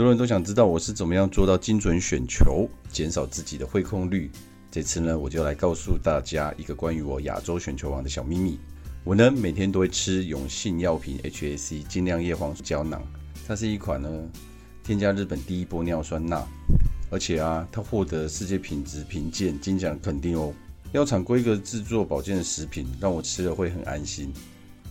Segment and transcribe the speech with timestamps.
[0.00, 4.30] 很多人都想知道我是怎么样做到精准选球，减少自己的挥空率。
[4.70, 8.58] 这次呢，我就来告诉大家一个关于我亚洲选球王的小秘密。
[9.04, 13.02] 我呢，每天都会吃永信药品 HAC 精酿叶黄素胶囊，
[13.46, 14.08] 它是一款呢
[14.82, 16.48] 添加日本第一玻尿酸钠，
[17.10, 20.50] 而且啊，它获得世界品质评鉴金奖肯定哦。
[20.92, 24.32] 药厂规格制作保健食品，让我吃了会很安心。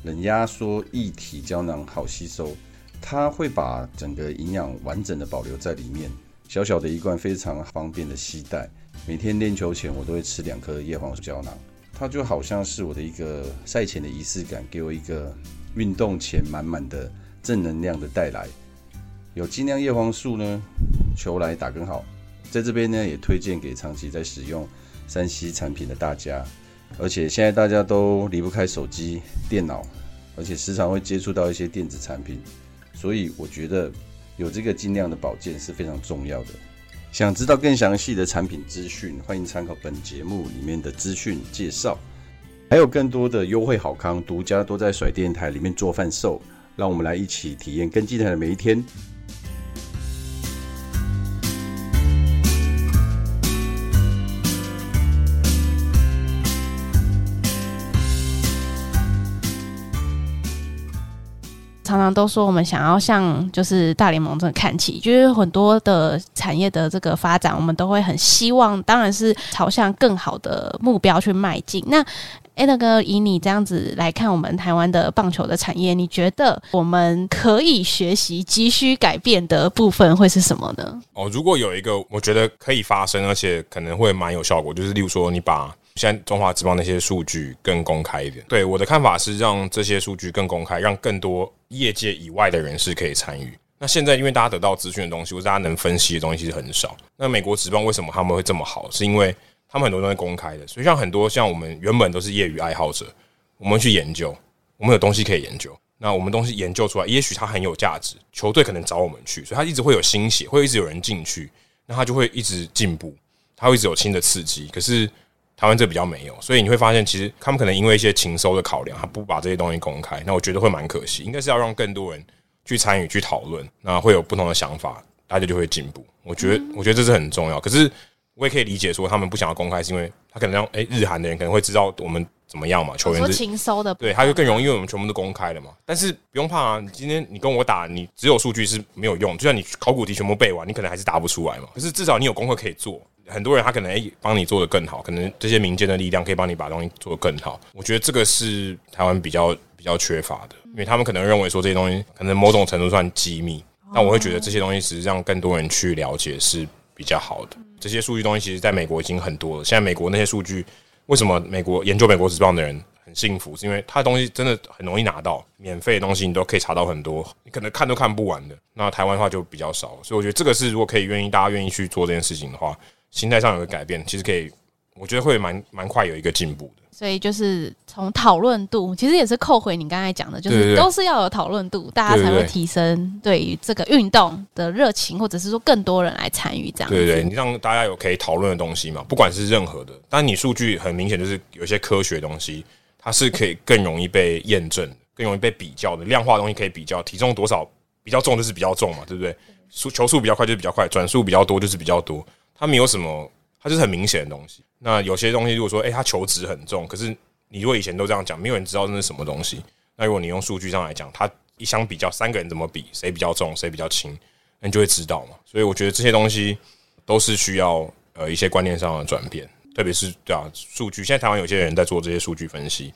[0.03, 2.55] 冷压缩液体胶囊好吸收，
[3.02, 6.09] 它会把整个营养完整的保留在里面。
[6.47, 8.69] 小小的一罐，非常方便的携带。
[9.08, 11.58] 每天练球前，我都会吃两颗叶黄素胶囊，
[11.94, 15.36] 它就好像是我的一个赛前的仪式感，给我一个
[15.75, 17.11] 运动前满满的
[17.44, 18.47] 正能量的带来。
[19.36, 20.61] 有精酿叶黄素呢，
[21.16, 22.03] 球来打更好。
[22.52, 24.67] 在这边呢，也推荐给长期在使用
[25.08, 26.44] 3C 产品的大家，
[26.97, 29.86] 而且现在大家都离不开手机、电脑，
[30.36, 32.41] 而且时常会接触到一些电子产品，
[33.00, 33.89] 所以我觉得
[34.36, 36.50] 有这个尽量的保健是非常重要的。
[37.14, 41.97] 想知道更详细的产品资讯，欢迎参考本节目里面的资讯介绍，
[42.69, 46.41] 还有更多的优惠好康，独家都在甩电台里面做贩售，
[46.75, 48.83] 让我们来一起体验更精彩的每一天。
[61.89, 71.83] 常常都说我们想要向就是大联盟这看齐，就是很多的产业的这个发展，我们都会很希望，当然是朝向更好的目标去迈进。
[71.88, 72.05] 那
[72.55, 81.01] Adam 哥，以你这样子来看我们台湾的棒球的产业，你觉得我们可以学习、急需改变的部分会是什么呢？
[81.13, 85.75] 哦，如果有一个我觉得可以发生，而且可能会蛮有效果，就是例如说你把。
[85.99, 88.45] 现在中华职棒那些数据更公开一点。
[88.47, 93.51] 对，我的看法是，让这些数据更公开，让更多业界以外的人士可以参与。
[93.77, 96.95] 那现在因为大家得到资讯的东西，或者大家能分析的东西其实很少。
[97.17, 98.89] 那美国职棒为什么他们会这么好？
[98.89, 99.35] 是因为
[99.67, 100.65] 他们很多东西公开的。
[100.65, 103.05] 所以像很多像我们原本都是业余爱好者，
[103.57, 104.33] 我们去研究，
[104.77, 105.77] 我们有东西可以研究。
[105.97, 111.49] 那我们东西研究出来，也许它很有价值，球队可能找我们去，所以它一直会有新血，会一直有人进去，
[111.85, 113.13] 那它就会一直进步，
[113.57, 114.69] 它会一直有新的刺激。
[114.69, 115.11] 可是。
[115.59, 120.24] 台湾这比较没有，所以你会发现，其实他们可能因为一些情搜的考量，他不把这些东西公开。
[120.25, 122.25] 那我觉得会蛮可惜，应该是要让更多人
[122.64, 126.06] 去参与、去讨论，那会有不同的想法，大家就会进步。
[126.24, 127.59] 我觉得，我觉得这是很重要。
[127.59, 127.92] 可是
[128.36, 135.72] 我也可以理解说，他们不想要公开，是因为他可能让诶日韩的人可能会知道我们怎么样嘛，球员是情搜的，对，他就更容易，因为我们全部都公开了嘛。
[135.86, 141.68] 但是不用怕啊，你今天你跟我打，你只有数据是没有用，就像你考古题全部背完，你可能还是答不出来嘛。
[141.76, 143.02] 可是至少你有功课可以做。
[143.29, 147.59] 很多人他可能诶帮你做得更好，可能这些民间的力量可以帮你把东西做得更好。
[147.73, 153.63] 我觉得这个是台湾比较比较缺乏的，因为他们可能认为说这些东西可能某种程度算机密，
[153.94, 157.57] 但我会觉得这些东西实际上更多人去了解是比较好的。
[157.79, 159.63] 这些数据东西其实在美国已经很多了。
[159.63, 160.66] 现在美国那些数据，
[161.06, 163.56] 为什么美国研究美国职棒的人很幸福？
[163.56, 168.57] 是因为他的东西真的很容易拿到，免费的东西你都可以查到很多，你可能看都看不完的。
[168.73, 172.78] 那台湾的话就比较少，所以我觉得这个是如果可以愿意大家愿意去做这件事情的话。
[173.12, 174.52] 心态上有个改变，其实可以，
[174.96, 176.84] 我觉得会蛮蛮快有一个进步的。
[176.92, 186.90] 所以就是从讨论度，其实也是扣回你刚才讲的，就是都是要有讨论度，大家才会提升对于这个运动的热情，或者是说更多人来参与这样。
[186.90, 192.66] 对对，你让大家有可以讨论的东西嘛，不管是任何的，但你数据很明显就是有一些科学的东西，
[192.97, 197.66] 它是可以更容易被验证，更容易被比较的，量化的东西可以比较，体重多少
[198.03, 199.34] 比较重就是比较重嘛，对不对？
[199.70, 202.26] 速球速比较快就是比较快，转速比较多就是比较多。
[202.59, 204.61] 它没有什么，它就是很明显的东西。
[204.78, 207.16] 那有些东西，如果说，诶、欸，它求职很重，可是
[207.47, 209.64] 你如果以前都这样讲，没有人知道那是什么东西。
[209.96, 214.11] 那如果你用数据上来讲，它一相比较，三个人怎么比，谁比较重，谁比较轻，
[214.59, 215.38] 那你就会知道嘛。
[215.46, 216.58] 所以我觉得这些东西
[217.06, 221.02] 都是需要呃一些观念上的转变，特别是对啊，数据。
[221.02, 222.94] 现在台湾有些人在做这些数据分析，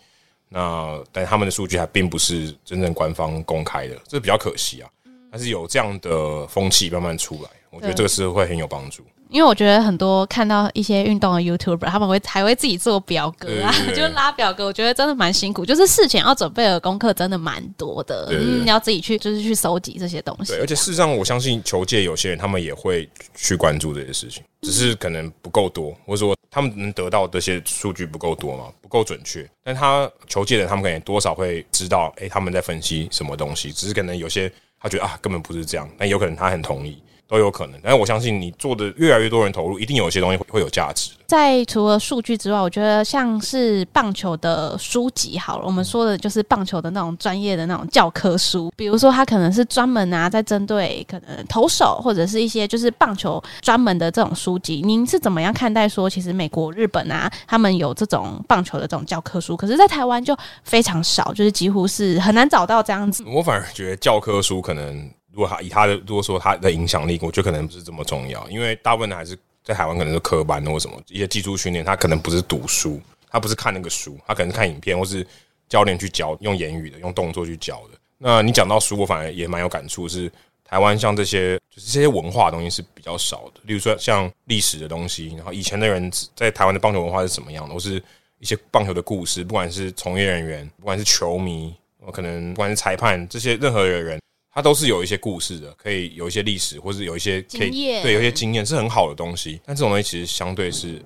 [0.49, 4.89] 那但他们的数据还并不是真正官方公开的，这比较可惜啊。
[5.31, 7.49] 但是有这样的风气慢慢出来。
[7.73, 9.03] 我觉得这个是会很有帮助。
[9.29, 14.63] 因为我觉得很多看到一些运动的 YouTuber，他们会还会自己做表格啊， 就拉表格。
[14.63, 20.51] 我觉得真的蛮辛苦，就是事前要准备的功课真的蛮多的，你要自己去就是去收集这些东西。
[20.51, 29.49] 对，而且事实上，我相信球界有些人他们也会去关注这些事情，只是可能不够多，或者说他们能得到这些数据不够多嘛，不够准确。
[29.63, 34.47] 但他球界的人他们可能多少会知道，哎，他们在分析什么东西，只是可能有些
[34.79, 37.01] 他觉得啊，根本不是这样，但有可能他很同意。
[37.33, 41.09] 都有可能，但是我相信你做的越来越多人投入，一定有一些东西会有价值。
[41.25, 54.83] 在除了数据之外，我觉得像是棒球的书籍好了，我们说的就是棒球的那种专业的那种教科书，比如说它可能是专门啊在针对可能投手或者是一些就是棒球专门的这种书籍。
[54.85, 63.23] 您是怎么样看待说，其实美国、日本啊，他们有这种棒球的这种教科书，可是在台湾就非常少，就是几乎是很难找到这样子。
[63.25, 65.09] 我反而觉得教科书可能。
[65.33, 73.01] 如果他以他的，如果说他的影响力，我觉得可能不是这么重要，因为大部分还是在台湾可能是科班或什么一些技术训练，他可能不是读书，
[73.31, 75.25] 他不是看那个书，他可能是看影片或是
[75.67, 77.97] 教练去教，用言语的，用动作去教的。
[78.19, 80.31] 那你讲到书，我反而也蛮有感触，是
[80.63, 88.01] 台湾像这些就是这些文化的东西是比较少的，例如说像历史的东西，然后以前的人在台湾的棒球文化是什么样的，或是
[88.39, 91.73] 一些棒球的故事，不管是从业人员，不管是球迷，
[92.05, 94.19] 我可能不管是裁判，这些任何的人。
[94.53, 97.71] 它都是有一些故事的，可以有一些历史，或是有一些可以
[98.01, 99.59] 对有一些经验是很好的东西。
[99.65, 101.01] 但这种东西其实相对是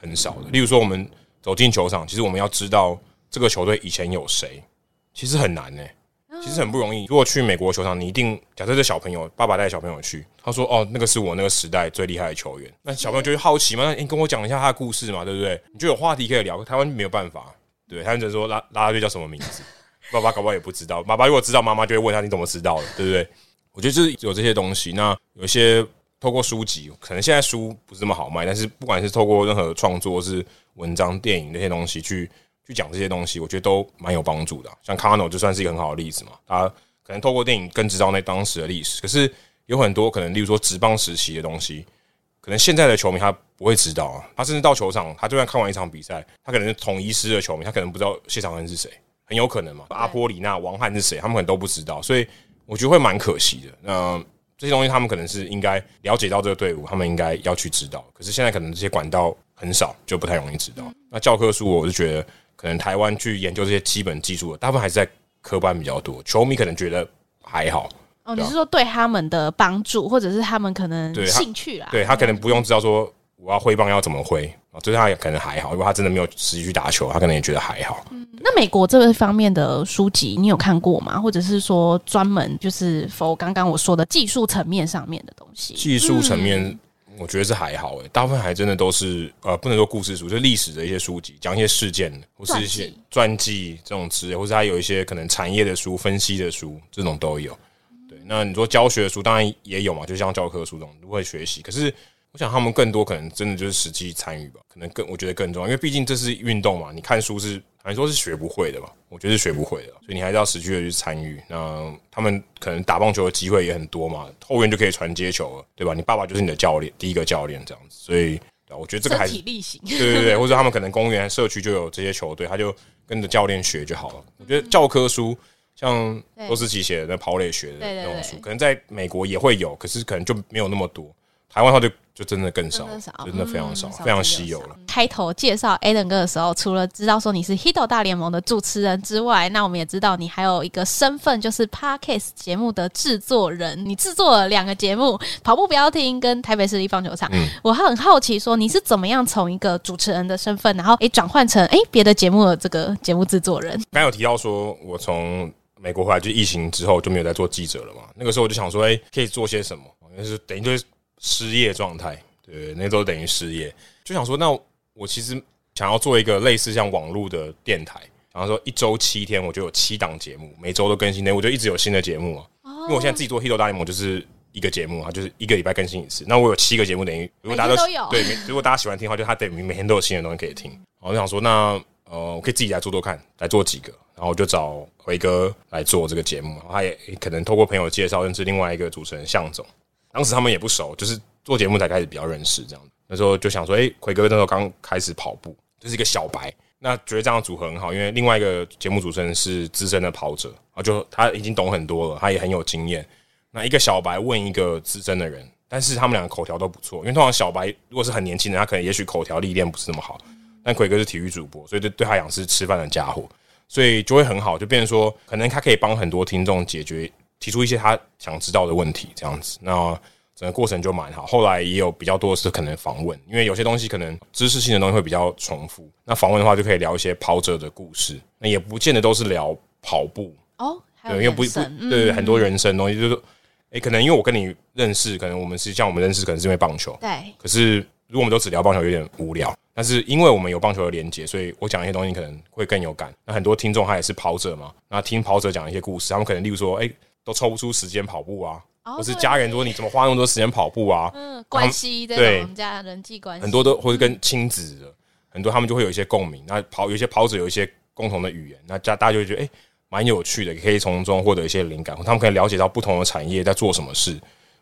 [0.00, 0.50] 很少的。
[0.50, 1.08] 例如说，我们
[1.40, 2.98] 走进球场，其实我们要知道
[3.30, 4.62] 这个球队以前有谁，
[5.14, 5.94] 其实很难呢、欸，
[6.42, 7.06] 其实很不容易。
[7.06, 15.60] 如果去美国球场，你一定假设这小朋友爸爸带小朋友去，他说：“哦，那个是我那个时代最厉害的球员。”那小朋友就会好奇嘛，那你跟我讲一下他的故事嘛，对不对？
[15.72, 16.62] 你就有话题可以聊。
[16.62, 17.54] 台湾没有办法，
[17.88, 19.62] 对，他只能说拉拉拉队叫什么名字？
[20.10, 23.28] 爸爸搞不好也不知道，爸爸如果知道，妈妈就会问他，你怎么知道的，对不对？
[23.72, 24.92] 我觉得就是有这些东西。
[24.92, 25.86] 那有一些
[26.18, 32.28] 透过书籍，可能现在书不是这么好卖，但是不管是透过任何创作，是文章、电影那些东西去
[32.66, 34.70] 去讲这些东西，我觉得都蛮有帮助的。
[34.82, 36.68] 像 Kano 就算是一个很好的例子嘛，他
[37.04, 39.00] 可能透过电影更知道那当时的历史。
[39.00, 39.32] 可是
[39.66, 41.86] 有很多可能，例如说职棒时期的东西，
[42.40, 44.28] 可能现在的球迷他不会知道啊。
[44.36, 48.90] 他甚至到球场，他就算看完一场比赛，他可能是统一师的球迷，他可能不知道谢长恩是谁。
[49.30, 51.18] 很有可能嘛，阿波里纳、王翰是谁？
[51.18, 52.26] 他们可能都不知道，所以
[52.66, 53.68] 我觉得会蛮可惜的。
[53.80, 54.20] 那
[54.58, 58.04] 这些东西他们可能是应该了解到这个队伍，他们应该要去知道。
[58.12, 60.82] 可是现在可能这些管道很少，就不太容易知道。
[61.08, 65.08] 那教科书，我是觉得可能台湾去研究这些基本技术的，大部分还是在
[65.40, 66.20] 科班比较多。
[66.24, 67.08] 球迷可能觉得
[67.40, 67.88] 还好。
[68.24, 71.88] 哦，你是说对他们的帮助，或者是他们可能兴趣啦？
[71.92, 74.52] 对他，对他可能不用知道说我要挥棒要怎么挥。
[74.72, 78.06] 啊，就是他也可能还好，如果他真的没有实际去打球，他可能也觉得还好。
[78.12, 81.20] 嗯，那美国这个方面的书籍，你有看过吗？
[81.20, 85.74] 或者是说专门就是 for 刚刚我说的技术层面上面的东西？
[85.74, 86.78] 技术层面，
[87.18, 97.58] 我觉得是还好诶、欸，大部分还真的都是呃，不能说故事书，就是历史的一些书籍，讲一些事件，或是一些传记这种之类，或是他有一些可能产业的书、分析的书，这种都有。
[98.08, 101.60] 对，那你说教学的书，当然也有嘛，就像教科书这种，如何学习。
[101.60, 101.92] 可是。
[102.32, 106.92] 我想他们更多可能真的就是实际参与吧，可能更我觉得更重要，因为毕竟这是运动嘛。
[106.94, 108.92] 你看书是，好像说是学不会的吧？
[109.08, 111.42] 我觉得是学不会的，所以你还是要实际的去参与。
[111.48, 115.92] 那他们可能打棒球的机会也很多嘛，后援就可以传接球了，对吧？
[115.92, 122.72] 你爸爸就是你的教练，第一个教练这样子，所以我觉得这个还是体力行，对对对，或者他们可能公园社区就有这些球队，他就
[123.08, 124.24] 跟着教练学就好了。
[124.36, 125.36] 我觉得教科书
[125.74, 131.12] 像罗斯奇写的那跑垒学的那种书，可能在美国也会有，可是可能就没有那么多。
[131.52, 132.86] 台湾的话就就真的更少，
[133.24, 134.76] 真的非常少，嗯、非常稀有了。
[134.86, 143.82] 开头介绍 Alan 哥的时候，除了知道说你是 Hito 大联盟的主持人之外，那我们也知道你还有一个身份，就是 Podcast 节目的制作人。
[143.84, 147.28] 你制作了两个节目，《跑步不要停》跟台北市立棒球场。
[147.32, 153.80] 嗯、我很好奇，说你是怎么样从一个主持人的身份，然后诶转换成诶别的节目的这个节目制作人？
[153.90, 158.02] 刚有提到说，我从美国回来就疫情之后就没有再做记者了嘛。
[158.14, 159.84] 那个时候我就想说，诶可以做些什么？
[160.16, 160.84] 就是等于就是。
[161.20, 163.72] 失业状态，对，那时候等于失业，
[164.02, 164.50] 就想说，那
[164.94, 165.40] 我其实
[165.74, 168.00] 想要做一个类似像网络的电台，
[168.32, 172.46] 然后说一周七天，我就有七档节目，每周都更新那，我就一直有新的节目啊。
[172.64, 176.24] 因为我现在自己做《Hito 大联盟》就是一个节目啊，就是一个礼拜更新一次。
[176.26, 180.70] 那我有七个节目，等于如果大家都，都有对，如果大家喜欢听的话，就他等于每天都有新的东西可以听。
[180.70, 189.64] 然后我就想说，那呃，我可以自己来做做看，来做几个，然后我就找辉哥来做这个节目，他也可能透过朋友介绍认识另外一个主持人向总。
[190.12, 192.82] 当时他们也不熟，就是做节目才开始比较认识这样。
[193.06, 203.04] 那时候就想说，哎、欸，魁哥那时候刚开始跑步，就是一个小白，那觉得这样组合很好，因为另外一个节目主持人是资深的跑者，啊，就他已经懂很多了，他也很有经验。
[203.50, 207.00] 那一个小白问一个资深的人，但是他们两个口条都不错。
[207.00, 210.20] 因为通常小白如果是很年轻的，他可能也许口条历练不是那么好，
[210.62, 213.28] 但奎哥是体育主播，所以对对他讲是吃饭的家伙，
[213.66, 217.10] 所以就会很好，就变成说可能他可以帮很多听众解决
[217.40, 219.58] 提出一些他想知道的问题，这样子。
[219.60, 219.98] 那
[220.36, 221.26] 整个过程就蛮好。
[221.26, 225.90] 后来也有比较多的是可能访问，因为有些东西可能知识性的东西会比较重复。
[226.04, 230.80] 那访问的话就可以聊一些跑者的故事，那也不见得都是聊跑步哦。
[231.02, 231.48] 对，因为不不，
[231.88, 233.20] 对对，很多人生东西就是，哎、
[233.72, 236.96] 欸，可能因为我跟你认识，可能我们是像我们认识，可能是因为棒球。
[237.00, 237.08] 对。
[237.38, 239.54] 可是如果我们都只聊棒球，有点无聊。
[239.72, 243.10] 但是因为我们有棒球的连接，所以我讲一些东西可能会更有感。
[243.24, 251.10] 那很多听众他也是跑者嘛，那听跑者讲一些故事，他们可能例如说，哎、欸，都抽不出时间跑步啊，哦、或是家人说你怎么花那么多时间跑步啊？
[251.14, 254.94] 嗯，关系对，我们家人际关系很多都或者跟亲子的
[255.28, 256.44] 很多，他们就会有一些共鸣。
[256.46, 259.44] 那跑有一些跑者有一些共同的语言，那家大家就会觉得哎。
[259.44, 259.50] 欸
[259.92, 261.96] 蛮有趣的，可以从中获得一些灵感。
[262.04, 264.12] 他们可以了解到不同的产业在做什么事，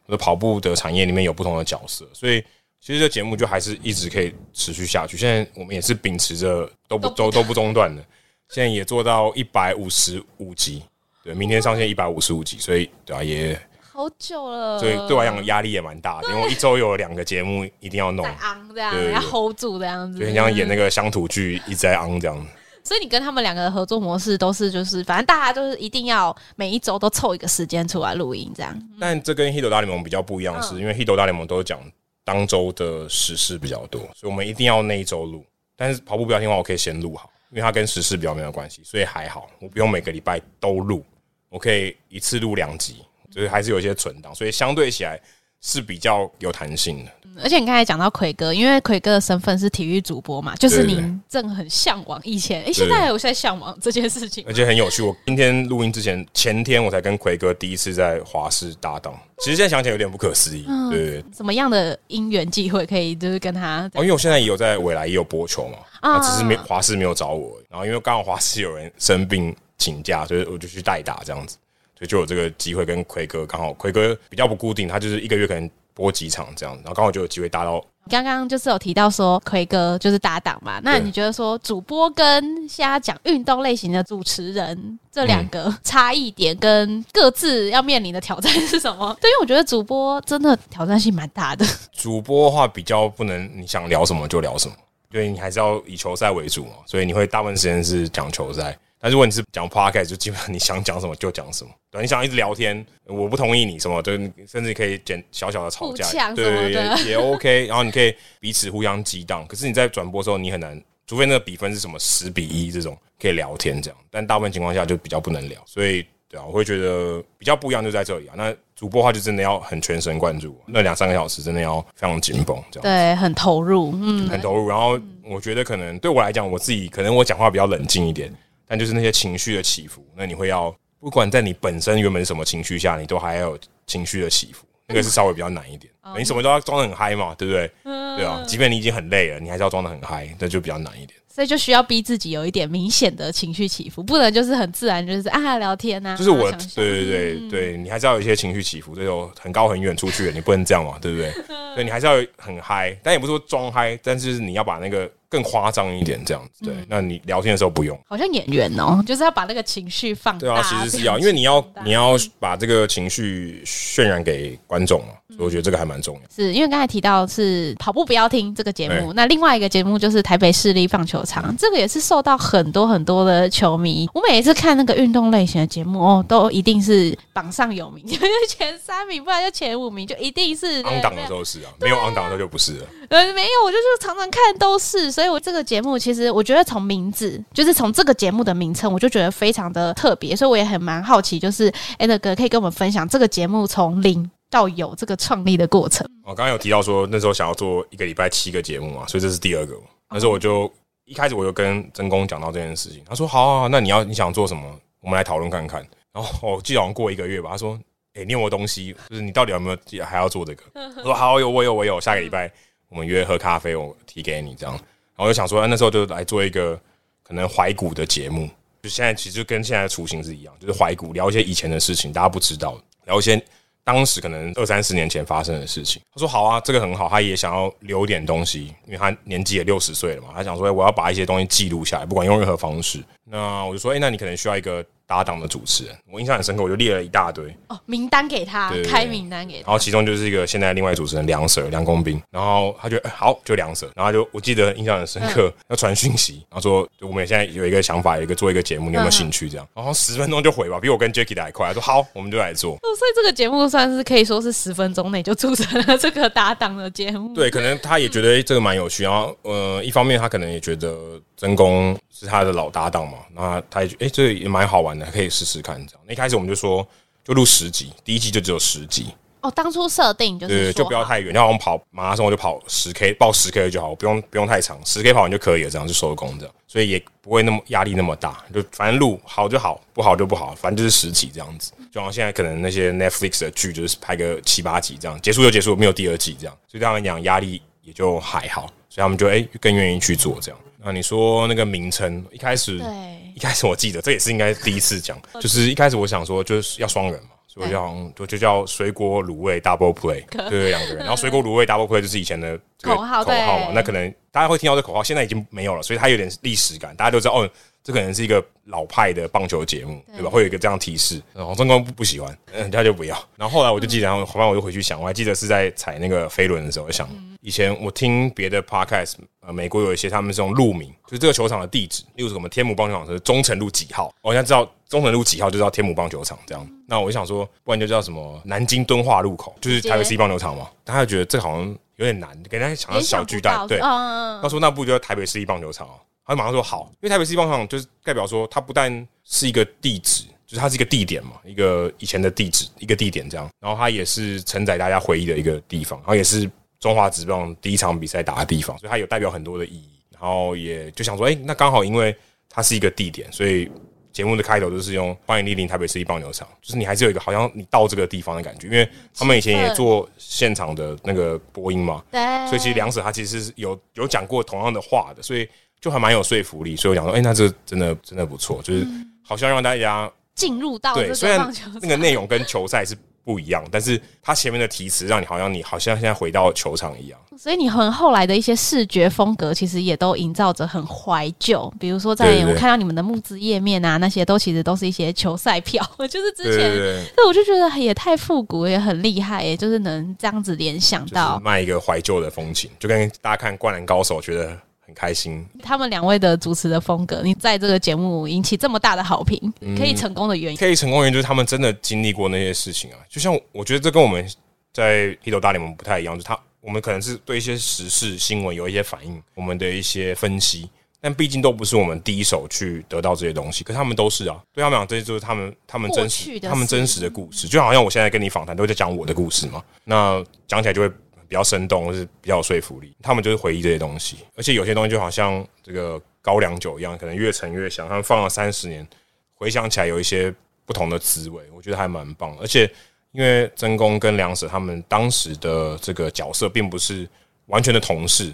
[0.07, 2.09] 或者跑步的产业里面有不同的角色。
[2.15, 2.43] 所以
[2.81, 5.19] 其实这节目就还是一直可以持续下去。
[5.19, 8.03] 现在我们也是秉持着都不都都不中断的，
[8.49, 10.83] 现在也做到一百五十五集。
[11.29, 13.61] 对，明天上线一百五十五集，所以对啊，也
[13.93, 14.79] 好久了。
[14.79, 22.47] 所以对我来讲压力也蛮大的，因为我一周有两个节目一定要弄，在 on 这样，要 hold 住这样子，就很像演那个乡土剧一直在 on 这样。
[22.83, 28.75] 所以你跟他们两个的合作模式都是，就是反正大家都是一定要每一周都凑一个时间出来录音这样。
[28.99, 31.79] 但这跟《Hito 大联盟》比较不一样的是，因为《Hito 大联盟》都讲
[32.25, 35.45] 当周的时事比较多，所以我们一定要那一周录。
[35.77, 41.05] 但是跑步不要听话，我可以先录好，因为它跟时事比较没有关系，所以还好，我不用每个礼拜都录，
[41.49, 42.97] 我可以一次录两集，
[43.31, 45.21] 就是还是有一些存档，所以相对起来。
[45.61, 47.11] 是比较有弹性的，
[47.43, 55.03] 而且你刚才讲到奎哥，因为奎哥的身份是体育主播嘛，就是您正很向往以前，哎、欸，现在还有在向往这件事情，而且很有趣。
[55.03, 63.91] 我今天录音之前，前天我才跟奎哥第一次在华视搭档，其实现在想起来有点不可思议，嗯、对，什么样的因缘际会可以就是跟他？
[63.95, 71.57] 哦，因为我现在也有在未来也有播球嘛，啊，只是没华视没有找我，然后因为刚好华视有人生病请假，所以我就去代打这样子。
[71.97, 77.85] 所以就有这个机会跟奎哥，刚好奎哥比较不固定，他就是一个月可能播几场这样，然后刚好就有机会搭到。
[78.09, 89.15] 刚刚就是有提到说奎哥就是搭档嘛，那你觉得说主播跟现在讲运动类型的主持人这两个差异点跟各自要面临的挑战是什么？
[89.21, 91.67] 对，因为我觉得主播真的挑战性蛮大的。
[91.93, 94.75] 主播的话比较不能你想聊什么就聊什么，
[95.11, 98.79] 对，你还是要以球赛为主嘛，所以你会大部分时间是讲球赛。
[99.01, 101.71] 但如果你是讲 podcast，就基本上你想讲什么就讲什么。
[101.91, 107.67] 对，你想一直聊天，我不同意你什么，对，甚至你可以剪小小的吵架，对，也也 OK。
[107.67, 109.47] 然后你可以彼此互相激荡。
[109.47, 113.99] 可是你在转播的时候，你很难，除非那个比分是什么十比一这种，可以聊天这样。
[114.11, 115.63] 但大部分情况下就比较不能聊。
[115.65, 118.35] 所以，对啊，我会觉得比较不一样就在这里啊。
[118.37, 122.83] 那主播的话就真的要很全神贯注，那两三个小时真的要非常紧绷，这样。
[122.83, 124.69] 对，很投入，嗯，很投入。
[124.69, 128.31] 然后我觉得可能对我来讲，我自己可能我讲话比较冷静一点。
[128.69, 135.93] 但就是那些情绪的起伏，那你会要不管在你本身原本是什么情绪下，你都还要有情绪的起伏，那个是稍微比较难一点。
[136.17, 137.71] 你什么都要装的很嗨嘛，对不对？
[137.85, 141.19] 对啊，即便你已经很累了，你还是要装的很嗨，那就比较难一点。
[141.29, 146.17] 所以就需要逼自己有一点明显的情绪起伏，不能就是很自然，就是啊聊天呐。
[146.19, 151.31] 就是我，对对对对，你还是要有一些情绪起伏，这种很高很远出去的，你不能这样嘛，对不对？
[151.75, 155.09] 所以你还是要很嗨，但也不是说装嗨，但是你要把那个。
[155.29, 156.75] 更夸张一点，这样子对。
[156.89, 160.41] 那你聊天的时候不用，好像演员哦，就是要把那个情绪放大。
[160.41, 165.09] 对啊，其实是要，因为你要你要把这个情绪渲染给观众嘛。
[165.29, 166.23] 所以我觉得这个还蛮重要。
[166.35, 174.09] 是因为刚才提到是跑步不要听这个节目，那另外一个节目就是台北市立棒球场，这个也是受到很多很多的球迷。
[174.15, 180.83] 我每一次看那个运动类型的节目哦，都一定是榜上有名， 就是前三名，不然就前五名，就一定是。
[180.85, 182.87] 昂档的时候是啊，没有昂档的时候就不是了。
[183.11, 185.13] 呃，没有，我就是常常看都是。
[185.19, 190.37] 所以我这个节目其实我觉得从名字，就是从这个节目的名称，我就觉得非常的特别。
[190.37, 196.09] 所以我也很蛮好奇，就是哎，那个可以跟我们分享这个节目从零到有这个创立的过程。
[196.23, 199.75] 我刚刚有提到说那时候想要做一个礼拜七个节目嘛，所以这是第二个。
[200.09, 200.73] 那时候我就
[201.05, 205.85] 一开始我就跟真公讲到这件事情，他说好啊，那你要你想做什么，我们来讨论看看。
[206.13, 207.77] 然后我记得好像过一个月吧，他说，
[208.15, 208.95] 哎，你有没有东西？
[209.11, 210.63] 就是你到底有没有还要做这个？
[210.99, 212.49] 我说好，有我有我有，下个礼拜。
[212.91, 214.81] 我们约喝咖啡，我提给你这样，
[215.19, 216.81] 然后我就想说，那时候就来做一个
[217.25, 218.49] 可能怀古的节目，
[218.81, 223.43] 就现在其实跟现在的雏形是一样，就是怀古聊一些以前的事情，大家不知道，聊一些
[223.83, 226.01] 当时可能二三十年前发生的事情。
[226.15, 233.03] 他说好啊，这个很好，他也想要留点东西，因为他年纪也六十岁了嘛，他想说我要把一些东西记录下来，不管用任何方式。
[233.25, 237.47] 那我就说，哎，那你可能需要一个搭档的主持人，我印象很深刻，我就列了一大堆。
[237.69, 249.49] 哦，名单给他，对对对，开名单给他，然后其中就是一个现在另外主持人梁 Sir 梁公斌，然后他就、欸、好就梁 Sir，然后他就我记得印象很深刻，要传讯息，然后说我们现在有一个想法，有一个做一个节目，你有没有兴趣？
[249.49, 252.75] 这样，然后十分钟就回吧，比我跟 Jacky 的还快，他说好，我们就来做。
[252.75, 257.35] 哦，所以这个节目算是可以说是十分钟内就组成了这个搭档的节目。
[257.35, 265.77] 对，可能他也觉得这个蛮有趣，然后呃，一方面他可能也觉得真公是他的老搭档嘛，那他哎、欸，这也蛮好玩的，可以试试看。
[265.87, 266.85] 这样，那一开始我们就说，
[267.25, 269.15] 就录十集，第一季就只有十集。
[269.41, 281.71] 哦，当初设定就是对，就不要太远，要我们跑马拉松，我就跑十 K，报十 K 就好，不用不用太长，十 K 跑完就可以了，这样就收工这样，所以也不会那么压力那么大，就反正录好就好，不好就不好，反正就是十集这样子。
[281.93, 290.61] 就像现在可能那些 Netflix 的剧，就是拍个七八集这样，结束就结束，没有第二季这样，所以对他们讲压力也就还好，所以他们就哎、欸、更愿意去做这样。
[290.85, 292.87] 那你说那个名称一开始，对，
[293.35, 297.31] 一开始我记得这也是应该第一次讲， 就是一开始我想说就是要双人嘛。
[297.47, 300.99] 所以叫就就叫水果卤味 double play， 对，两个人。
[300.99, 303.73] 然后水果卤味 double play 就是以前的口号口号嘛。
[303.75, 306.95] 那可能大家会听到这口号，现在已经没有了，所以它有点历史感。
[306.95, 307.51] 大家都知道哦，
[307.83, 310.31] 这可能是一个老派的棒球节目，对吧？
[310.31, 311.21] 会有一个这样提示。
[311.35, 313.19] 黄正光不不喜欢， 人家就不要。
[313.35, 317.09] 然后后来我就记得，然后后来我就回去想，我还记得是在踩那个飞轮的时候，我想
[317.49, 324.71] 以前我听别的 podcast，呃，美国有一些他们是用路名，就是这个球场的地址，例如什么天母棒球场是忠诚路几号，我现在知道。
[324.87, 330.67] 中城路几号就叫天母棒球场这样，那我就想说，不然就叫什么南京敦化路口，就是台北市立棒球场嘛。
[330.83, 333.67] 他就觉得这个好像有点难，给人家想到小巨蛋。
[333.67, 335.93] 对，他说那不如就叫台北市立棒球场哦。
[336.25, 343.47] 他就马上说好，因为台北市立棒球场就是代表说，它不但是一个地址，就是它是一个地点嘛，一个以前的地址，一个地点这样。
[343.61, 346.51] 然后它也是承载大家回忆的一个地方，然后也是
[346.81, 349.91] 中华职棒第一场比赛打的地方，所以它有代表很多的意义。
[350.13, 352.17] 然后也就想说，哎，那刚好因为
[352.49, 353.71] 它是一个地点，所以。
[354.11, 365.49] 节目的开头就是用欢迎莅临台北市立棒球场，就是你还是有一个好像你到这个地方的感觉，因为他们以前也做现场的那个播音嘛，对，所以其实梁 Sir 他其实是有有讲过同样的话的，所以
[365.81, 366.75] 就还蛮有说服力。
[366.75, 368.85] 所以我讲说，哎、欸，那这真的真的不错，就是
[369.23, 372.97] 好像让大家进入到对，虽然那个内容跟球赛是。
[373.29, 386.71] 不一样，但是他前面的题词让你好像你好像现在回到球场一样，所以你很后来的一些视觉风格其实也都营造着很怀旧，比如说在我看到你们的募资页面啊，那些都其实都是一些球赛票， 就是之前，
[387.15, 391.39] 对，我就觉得也太复古，也很厉害，也就是能这样子联想到。
[391.41, 394.57] 卖一个怀旧的风情，就跟大家看《灌篮高手》觉得。
[394.89, 399.39] 很开心，他们两位的主持的风格，你在这个节目引起这么大的好评，
[399.77, 402.97] 可以成功的原因，可以成功的原因就是他们真的经历过那些事情啊。
[403.07, 404.27] 就像我觉得这跟我们
[404.73, 410.71] 在《披头大联盟》不太一样，就是他我们可能是对一些时事新闻有一些反应，我们的一些分析，
[411.03, 414.41] 但毕竟都不是我们第一手去得到这些东西，可是他们都是啊。
[414.55, 420.91] 对他们讲，这些就是他们他们真实他们真实的故事，就好像我现在跟你访谈都在讲我的故事嘛，那讲起来就会。
[421.29, 422.97] 比较生动，或是比较有说服力。
[423.03, 427.87] 他们就是回忆这些东西，而且有些东西就好像这个高粱酒一样，可能越陈越香。
[427.87, 428.87] 他们放了三十年，
[429.35, 432.37] 回想起来有一些不同的滋味，我觉得还蛮棒。
[432.41, 432.71] 而且
[433.13, 437.09] 因为真公跟梁 Sir 他们当时的这个角色并不是
[437.47, 438.33] 完全的同事，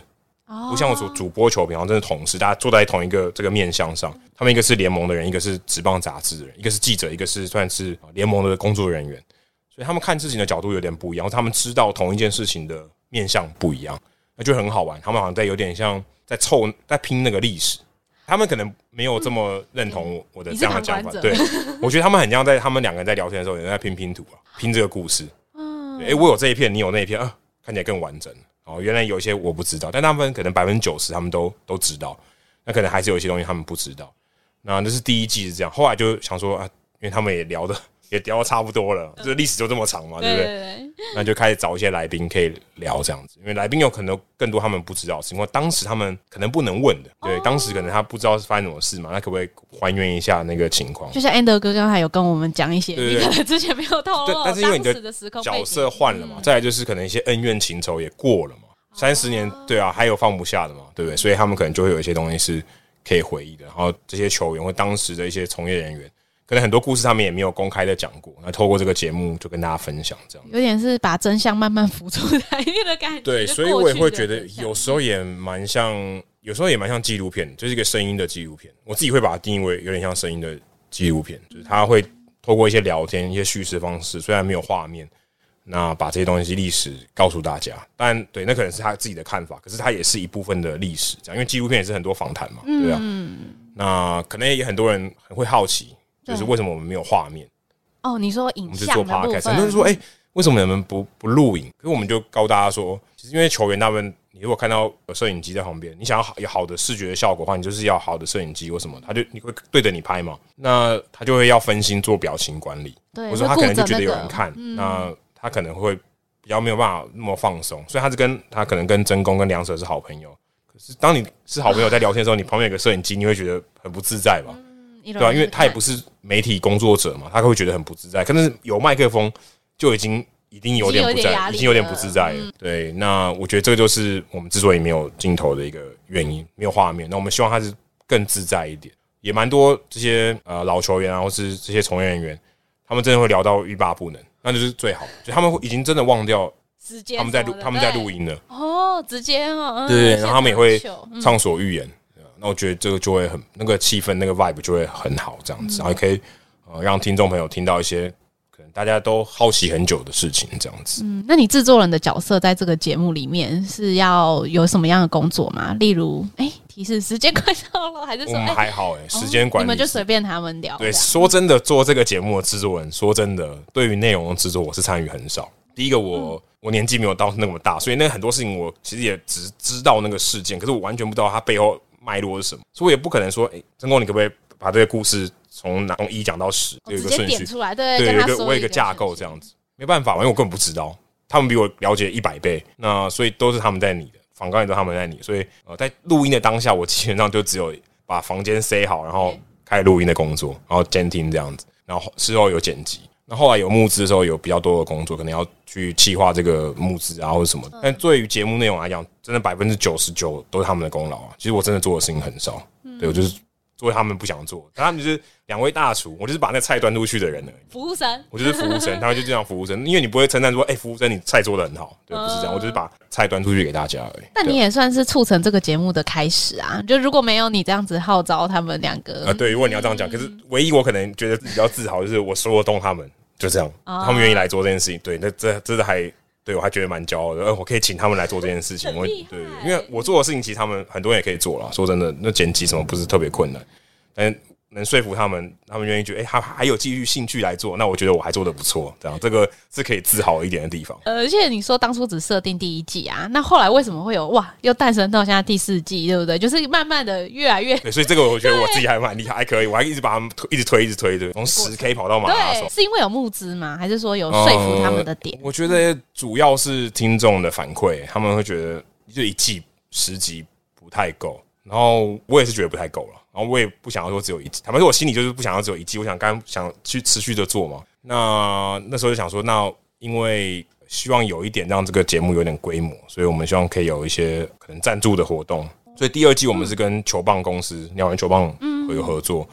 [0.70, 4.16] 不像我主主播球评，好像真的同事，大家坐在同一个这个面向上。
[4.36, 9.22] 他们一个是联盟的人，一个是职棒杂志的人，一个是记者，一个是算是联盟的工作人员。
[9.74, 14.00] 所以他们看事情的角度有点不一样，他们知道同一件事情的面向不一样，
[14.36, 15.00] 那就很好玩。
[15.00, 17.80] 他们好像在有点像在凑、在拼那个历史。
[18.26, 21.10] 他们可能没有这么认同我的这样的讲法。
[21.20, 21.36] 对，
[21.82, 25.26] 我觉得他们很像在他们两个人在聊天的时候，有人在拼拼图啊，拼这个故事。
[25.52, 28.32] 嗯，哎，我有这一片，你有那一片啊，看起来更完整。
[28.64, 32.18] 哦，原来有一些我不知道，但他们可能百分之九十他们都都知道。
[32.64, 34.10] 那可能还是有一些东西他们不知道。
[34.62, 36.64] 那这是第一季是这样，后来就想说啊，
[37.00, 37.76] 因为他们也聊的。
[38.10, 40.92] 也聊得差不多了，这历史就这么长嘛，对不对？
[41.14, 49.48] 那就开始找一些来宾可以聊这样子，因为来宾有可能更多他们不知道，是因为当时他们可能不能问的，对，当时可能他不知道是发生什么事嘛，那可不可以
[49.80, 51.10] 还原一下那个情况？
[51.12, 55.12] 就像安德哥刚才有跟我们讲一些，你可能之前没有透露，但是因为你的
[55.42, 61.16] 角色换了嘛，再来就是可能一些恩怨情仇也过了嘛，三十年，对啊，还有放不下的嘛，对不对？
[61.16, 62.62] 所以他们可能就会有一些东西是
[63.06, 66.10] 可以回忆的，然后这些球员或当时的一些从业人员。
[66.46, 73.20] 可能很多故事他们也没有公开的讲过，那透过这个节目就跟大家分享，这样有点是把真相慢慢浮出台面的感觉。
[73.22, 75.94] 对，所以我也会觉得有时候也蛮像，
[76.42, 78.70] 有时候也蛮像纪录片，就是一个声音的纪录片。
[78.84, 80.54] 我自己会把它定义为有点像声音的
[80.90, 82.04] 纪录片，就是他会
[82.42, 85.08] 透过一些聊天、一些叙事方式，虽然没有画面，
[85.64, 87.74] 那把这些东西历史告诉大家。
[87.96, 93.00] 但对，那可能是他自己的看法，可是他也是一部分的历史，这样，因为纪录片也是很多访谈嘛，对啊。
[93.74, 95.96] 那可能也很多人很会好奇。
[96.24, 97.46] 就是为什么我们没有画面？
[98.02, 99.98] 哦，你说影像的部分，我们是做 podcast，就是说，哎、欸，
[100.34, 101.70] 为什么你们不不录影？
[101.78, 115.96] 可是我们就告大家说，其实因为球员他们，你如果看到有摄影机在旁边，你想要好有好的视觉的效果的话，你就是要好的摄影机或什么，他就你会对着你拍嘛，那他就会要分心做表情管理，对，或者说他可能就觉得有人看，那他可能会
[116.42, 120.28] 比较没有办法那么放松，所以他是跟他可能跟真宫跟梁舍是好朋友，
[120.70, 124.54] 可是当你是好朋友在聊天的时候，你旁边有个摄影机，你会觉得很不自在吧？
[125.04, 128.24] 嗯、对啊，因为他也不是媒体工作者嘛，他会觉得很不自在。
[128.24, 129.32] 可是有麦克风
[129.76, 132.52] 就已经已经有点不在，已经有点不自在了。
[132.58, 137.08] 对，那我觉得这个就是我们之所以没有镜头的一个原因，没有画面。
[137.10, 137.72] 那我们希望他是
[138.06, 138.94] 更自在一点。
[139.20, 142.38] 也蛮多这些呃老球员啊，或是这些从业人员，
[142.86, 145.06] 他们真的会聊到欲罢不能，那就是最好。
[145.24, 146.52] 就他们已经真的忘掉
[146.86, 148.38] 时间，他们在录他们在录音了。
[148.48, 150.78] 哦，直接哦，对，然后他们也会
[151.22, 151.90] 畅所欲言。
[152.44, 156.20] 那我觉得这个就会很那个气氛，那个 vibe 就会很好，这样子，然后也可以
[156.70, 158.12] 呃让听众朋友听到一些
[158.50, 161.02] 可能大家都好奇很久的事情，这样子。
[161.02, 165.72] 嗯，那你制作人的角色在这个节目里面是要有什么样的工作吗？
[165.80, 168.94] 例如，哎，提示时间快到了，还是说还好？
[168.98, 170.76] 哎，时间管理，你们就随便他们聊。
[170.76, 175.50] 对，说真的，做这个节目的制作人，说真的，对于内容的制作，我是参与很少。
[175.74, 181.80] 第一个，我我年纪没有到那么大，所以那很多事情我其实也只知道那个事件，可是我完全不知道它背后。
[182.04, 182.62] 脉络是什么？
[182.72, 187.74] 所以我也不可能说，哎、欸，真宫，你可不可以把这个故事从哪从一讲到十，有一个顺序出来？
[187.74, 190.96] 对，对，有一个我有一个架构这样子，没办法，因为我根本不知道，
[191.28, 197.74] 他们比我了解一百倍，那所以都是他们在你的，访纲也都他们在你，所以呃，在录音的当下，我基本上就只有
[198.06, 203.00] 把房间塞好，然后开始录音的工作，然后监听这样子，然后事后有剪辑。
[203.26, 207.68] 那后来有募资的时候，有比较多的工作，可能要去计划这个募资啊，或者什么。
[207.82, 211.34] 但对于节目内容来讲，真的百分之九十九都是他们的功劳啊。
[211.38, 212.62] 其实我真的做的事情很少，
[213.00, 213.34] 对，我就是。
[213.84, 217.72] 做他们不想做，他们就是两位大厨，我就是把那菜端出去的人而已。
[217.72, 224.24] 服务生，我就是服务生，他们就这样服务生，因为你不会称赞说，哎、欸，服务生你菜做的很好，对，不是这样，我就是把菜端出去给大家而已。
[224.34, 226.82] 那你也算是促成这个节目的开始啊！
[226.88, 236.10] 就如果没有你这样子号召他们两个，啊，对，如果你要这样讲，可是唯一我可能觉得比较自豪就是我说得动他们，就这样，他们愿意来做这件事情，对，那这这是还。
[236.44, 238.94] 对，我还觉得蛮骄傲的，呃，我可以请他们来做这件事情。
[238.94, 239.24] 我对，
[239.64, 241.72] 因为我做的事情，其实他们很多人也可以做了。
[241.72, 243.66] 说真的，那剪辑什么不是特别困难，
[244.14, 244.34] 但。
[244.74, 250.98] 能说服他们，他们愿意觉得，哎、欸，他还有继续兴趣来做，那我觉得我还做的不错，这样这个是可以自豪一点的地方。
[251.04, 256.38] 呃，而且你说当初只设定第一季啊，那后来为什么会有哇，又诞生到现在第四季，对不对？
[256.38, 263.76] 就是慢慢的越来越，对，所以这个我觉得我自己还蛮厉害，还可以，我还一直把 他们推一直推，一直推的，从十 K 跑到马拉松，是因为有募资吗？
[263.78, 265.36] 还是说有说服他们的点？
[265.36, 268.82] 呃、我觉得主要是听众的反馈，他们会觉得
[269.12, 273.20] 就一季十集不太够，然后我也是觉得不太够了。
[273.34, 275.98] 然后我也不想要说只有一季，坦白说，我心里就是不想要只有一季。
[275.98, 277.82] 我想刚想去持续的做嘛。
[278.00, 279.68] 那那时候就想说，那
[279.98, 285.68] 因为希望有一点让这个节目有点规模，所以我们希望可以有一些可能赞助的活动。
[285.96, 288.48] 所以第二季我们是跟球棒公司鸟人球棒
[288.86, 289.44] 会有合作，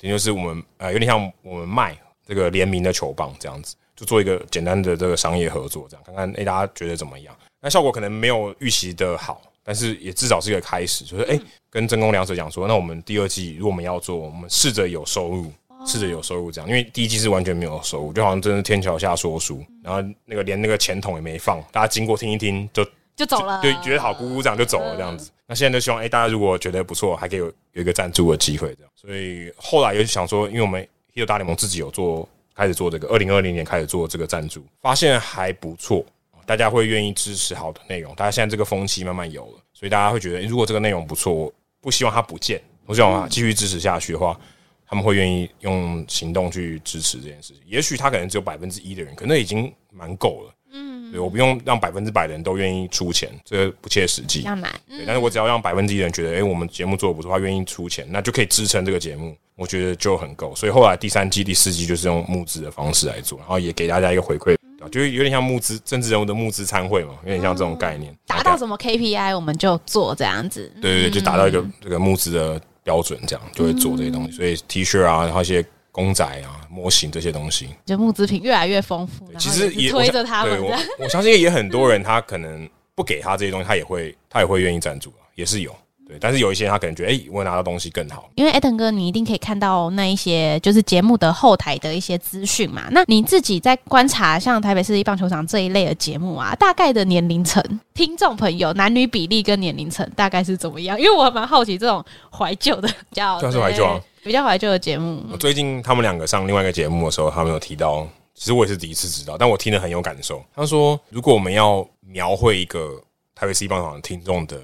[0.00, 1.94] 也就是我们呃有点像我们卖
[2.26, 7.36] 这个联名的球棒这样子，就做一个简单的这个商业合作，这样看看诶大家觉得怎么样？
[7.60, 9.42] 那效果可能没有预期的好。
[9.66, 15.52] 但是也至少是一个开始，就是哎、欸，跟真宫两者讲说，那我们第二季如果我们要做，我们试着有收入，
[15.84, 25.30] 试着有收入这样，因为第一季是完全没有收入，就好像真的天桥下说书，然后那个连那个钱桶也没放，大家经过听一听就就走了，就觉得好鼓鼓掌就走了这样子。
[25.48, 28.92] 那现在就希望哎、欸，大家如果觉得不错，还可以有有一个赞助的机会这样。
[28.94, 36.04] 所以后来也想说，因为我们 Hito 大联盟自己有做，开始做这个，二零二零年开始做这个赞助，发现还不错。
[36.46, 44.38] 大家会愿意支持好的内容，大家现在这个风气慢慢有了，所以大家会觉得，如果这个内容不错，我不希望它不见，我希望它继续支持下去的话，
[44.86, 47.62] 他们会愿意用行动去支持这件事情。
[47.66, 50.54] 也许他可能只有百分之一的人，可能已经蛮够了。
[50.72, 54.42] 嗯，对，我不用让百分之百的人都愿意出钱，这个不切实际。
[54.42, 60.54] 对，但是我只要让百分之一的人觉得，哎，我们节目做的不错，他愿意出钱，那就可以支撑这个节目，我觉得就很够。
[60.54, 64.55] 所以后来第三季、第四季就是用募资的方式来做，然后也给大家一个回馈。
[64.90, 68.16] 就有点像募资政治人物的募资参会嘛，有点像这种概念。
[68.26, 70.72] 达到什么 KPI 我们就做这样子。
[70.80, 74.36] 对对对，就达到一个这个募资的标准，这样就会做这些东西。
[74.36, 79.30] 所以 T 恤啊，然后一些公仔啊、模型这些东西，就募资品越来越丰富。
[79.38, 80.62] 其实也推着他们。
[80.62, 85.74] 我我相信也很多人，他可能不给他这些东西，他也会他也会愿意赞助啊，也是有。
[86.08, 88.30] 对，但是有一些人他可能觉得，哎、欸，我拿到东西更好。
[88.36, 92.84] 因为 Eden 哥，你一定可以看到那一些就是节目的后台的一些资讯嘛。
[92.92, 97.60] 那你自己在观察像台北市立棒球场这一类的节目啊，大概的年龄层、
[97.92, 100.96] 听众朋友、男女比例跟年龄层大概是怎么样？
[101.00, 104.00] 因为我蛮好奇这种怀旧的， 叫算是怀旧啊。
[104.22, 105.24] 比较怀旧的节目。
[105.30, 110.44] 我最近他们两个上另外一个节目的时候，他们有提到，其实我也是第一次知道，但我听得很有感受。
[110.54, 113.00] 他说，如果我们要描绘一个
[113.34, 114.60] 台北市一棒球场听众的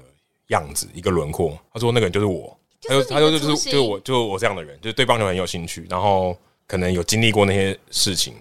[0.47, 8.33] 样子，一个轮廓，他说那个人就是我，他说他说就是就是我就是我这样的人，就是对棒球很有兴趣，然后可能有经历过那些事情，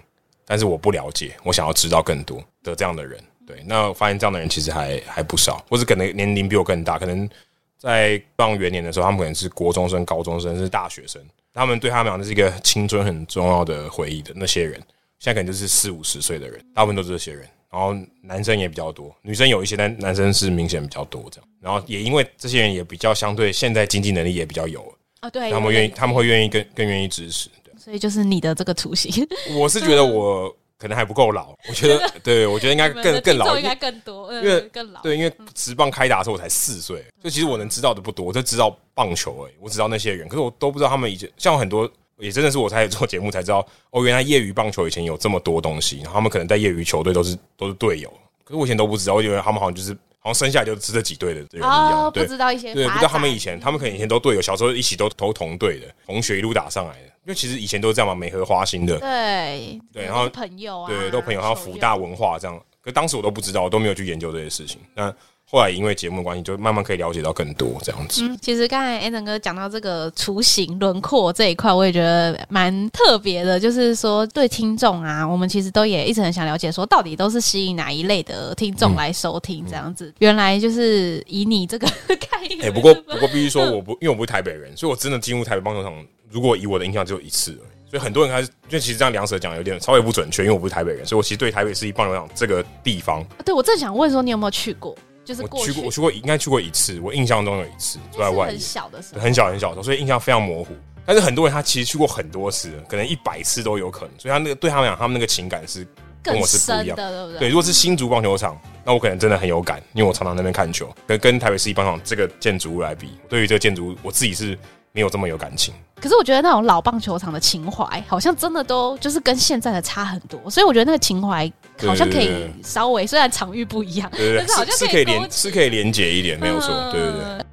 [0.45, 3.19] 但是我不了解，我想要知道更多的这样的人。
[3.47, 7.29] 对，那我发现这样的人其实还还不少，或者可能年龄比我更大，可能
[7.77, 11.21] 在棒元年的时候，他们可能是国中生、高中生，甚至大学生，
[11.53, 14.75] 他们对他们讲，这是一个青春很重要的回忆的那些人，
[15.19, 17.49] 现在可能就是四五十岁的人，大部分都是这些人。
[17.73, 21.49] 然后男生也比较多，女生有一些，但男生是明显比较多这样。
[21.61, 27.49] 然后也因为这些人也比较相对，现在经济能力也比较有啊，对，他们愿意，他们会愿意更更愿意支持。
[27.65, 29.27] 对，所以就是你的这个雏形，
[29.59, 30.55] 我是觉得我。
[30.79, 35.01] 可能还不够老，我觉得，对，我觉得应该更更老，应该更多，因为更老。
[35.01, 41.89] 对，因为直棒开打的时候我才四岁，所以其实我能知道的不多，我就知道棒球而已，我知道那些人，可是我都不知道他们以前，像很多
[42.23, 48.13] 也真的是我才做节目才知道，哦，原来业余棒球以前有这么多东西，然后他们可能在业余球队都是都是队友，
[48.45, 49.97] 可是我以前都不知道，我以为他们好像就是。
[50.25, 57.07] 好像生下来就是这几队的人一样，对，不知道一些，对，不知道他们以前，他们可能以前都队友，小时候一起都投同队的，同学一路打上来的。
[57.07, 62.57] 因为其实以前都是这样嘛，美和花心的，对对，然后朋友啊，对，都朋友，还有福大文化这样。
[62.81, 64.79] 可当时我都不知道，我都没有去研究这些事情。
[64.95, 65.13] 那。
[65.53, 68.25] 后来因为节目的关系，就慢慢可以了解到更多这样子。
[68.25, 73.61] 嗯，其实刚才 Alan 哥讲到这个雏形轮廓这一块，我也觉得蛮特别的。
[73.61, 80.07] 就是说，对听众啊，我们其实都也一直很想了解，说到底都是吸引哪一类的听众来收听这样子。
[80.07, 81.87] 嗯、原来就是以你这个
[82.17, 82.63] 概念。
[82.63, 85.93] 哎、欸，不过不过必须说，我不因为我不是台北人，所以我真的进入台北棒球场，
[86.31, 87.59] 如果以我的印象只有一次。
[87.91, 94.97] 所以很多人开始，因为其实这样两者讲有点稍微不准确，因为我不是台北人，所以我其实对台北市一棒球场这个地方，对我正想问说，你有没有去过？
[95.25, 96.99] 就是我去过，我去过，应该去过一次。
[97.01, 100.75] 我印象中有一次住在外，很小的时候，很小很小的时候，所以印象非常模糊。
[101.05, 104.11] 但是很多人他其实去过很多次，可能一百次都有可能。
[104.19, 105.87] 所以他那个对他们讲，他们那个情感是
[106.23, 107.39] 跟我是不一样的，对不对？
[107.41, 110.89] 对，如果是新竹棒球场，那我可能真的很有感，因为我常常在那边看球。
[111.07, 114.57] 跟跟台北市一棒球场这个建筑物来比，对于这个建筑物，我自己是
[114.93, 115.75] 没有这么有感情。
[116.01, 120.51] 可是我觉得那种老棒球场的情怀，好像真的都就是跟现在的差很多。
[120.51, 122.29] 所以我觉得那个情怀好像可以
[122.63, 127.47] 稍微，虽然场域不一样，但是好像是可以连是可以连接一点，没有错，对对对。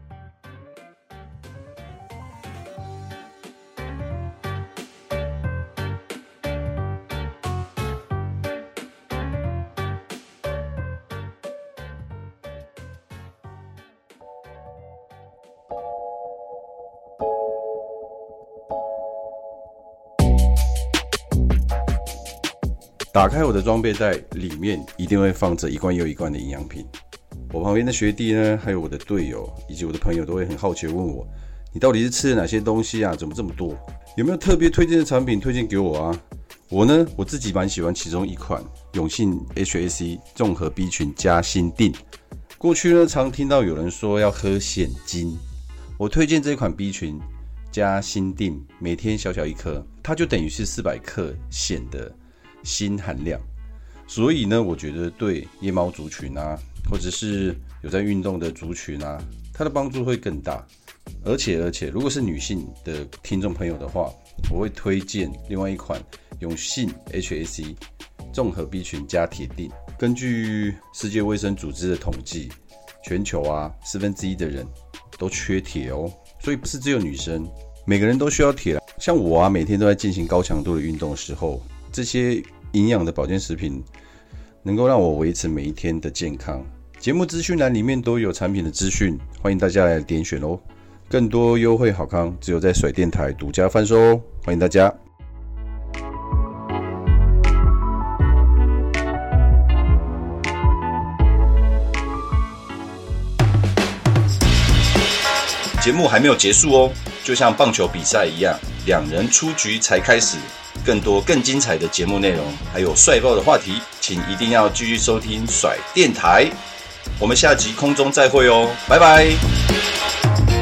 [23.11, 26.85] 打开我的装备袋，里面一定会放着一罐又一罐的营养品。
[27.51, 31.27] 我旁边的学弟呢，还有我的队友以及我的朋友，都会很好奇问我
[31.73, 33.15] ：“你到底是吃了哪些东西啊？
[33.15, 33.75] 怎么这么多？
[34.15, 36.21] 有没有特别推荐的产品推荐给我啊？”
[36.69, 41.91] 我呢，我自己蛮喜欢其中一款永信 HAC 综合 B 群加锌锭。
[42.59, 45.35] 过去呢，常听到有人说要喝蚬精，
[45.97, 47.19] 我推荐这款 B 群
[47.71, 52.11] 加锌锭，每天小小一颗，它就等于是四百克显的。
[52.63, 53.39] 锌含量，
[54.07, 56.57] 所以呢，我觉得对夜猫族群啊，
[56.89, 59.21] 或者是有在运动的族群啊，
[59.53, 60.65] 它的帮助会更大。
[61.25, 64.13] 而且而且，如果是女性的听众朋友的话，
[64.51, 65.99] 我会推荐另外一款
[66.39, 67.75] 永信 HAC
[68.31, 69.71] 综合 B 群加铁定。
[69.97, 72.49] 根据世界卫生组织的统计，
[73.03, 74.65] 全球啊四分之一的人
[75.17, 77.47] 都缺铁哦，所以不是只有女生，
[77.85, 78.79] 每个人都需要铁。
[78.99, 81.61] 像我啊，每天都在进行高强度的运动的时候。
[81.91, 82.41] 这些
[82.73, 83.83] 营养的保健食品
[84.61, 86.63] 能够让我维持每一天的健康。
[86.99, 90.59] 节目资讯栏里面都有产品的资讯，欢迎大家来点选哦。
[91.09, 94.21] 更多优惠好康，只有在甩电台独家贩售哦。
[94.45, 94.93] 欢迎大家。
[105.81, 106.91] 节目还没有结束哦，
[107.23, 108.53] 就像棒球比赛一样，
[108.85, 110.37] 两人出局才开始。
[110.85, 116.49] 更多更精彩的节目内容，还有帅爆的话题，请一定要继续收听甩电台。
[117.19, 120.58] 我们下集空中再会哦，拜拜。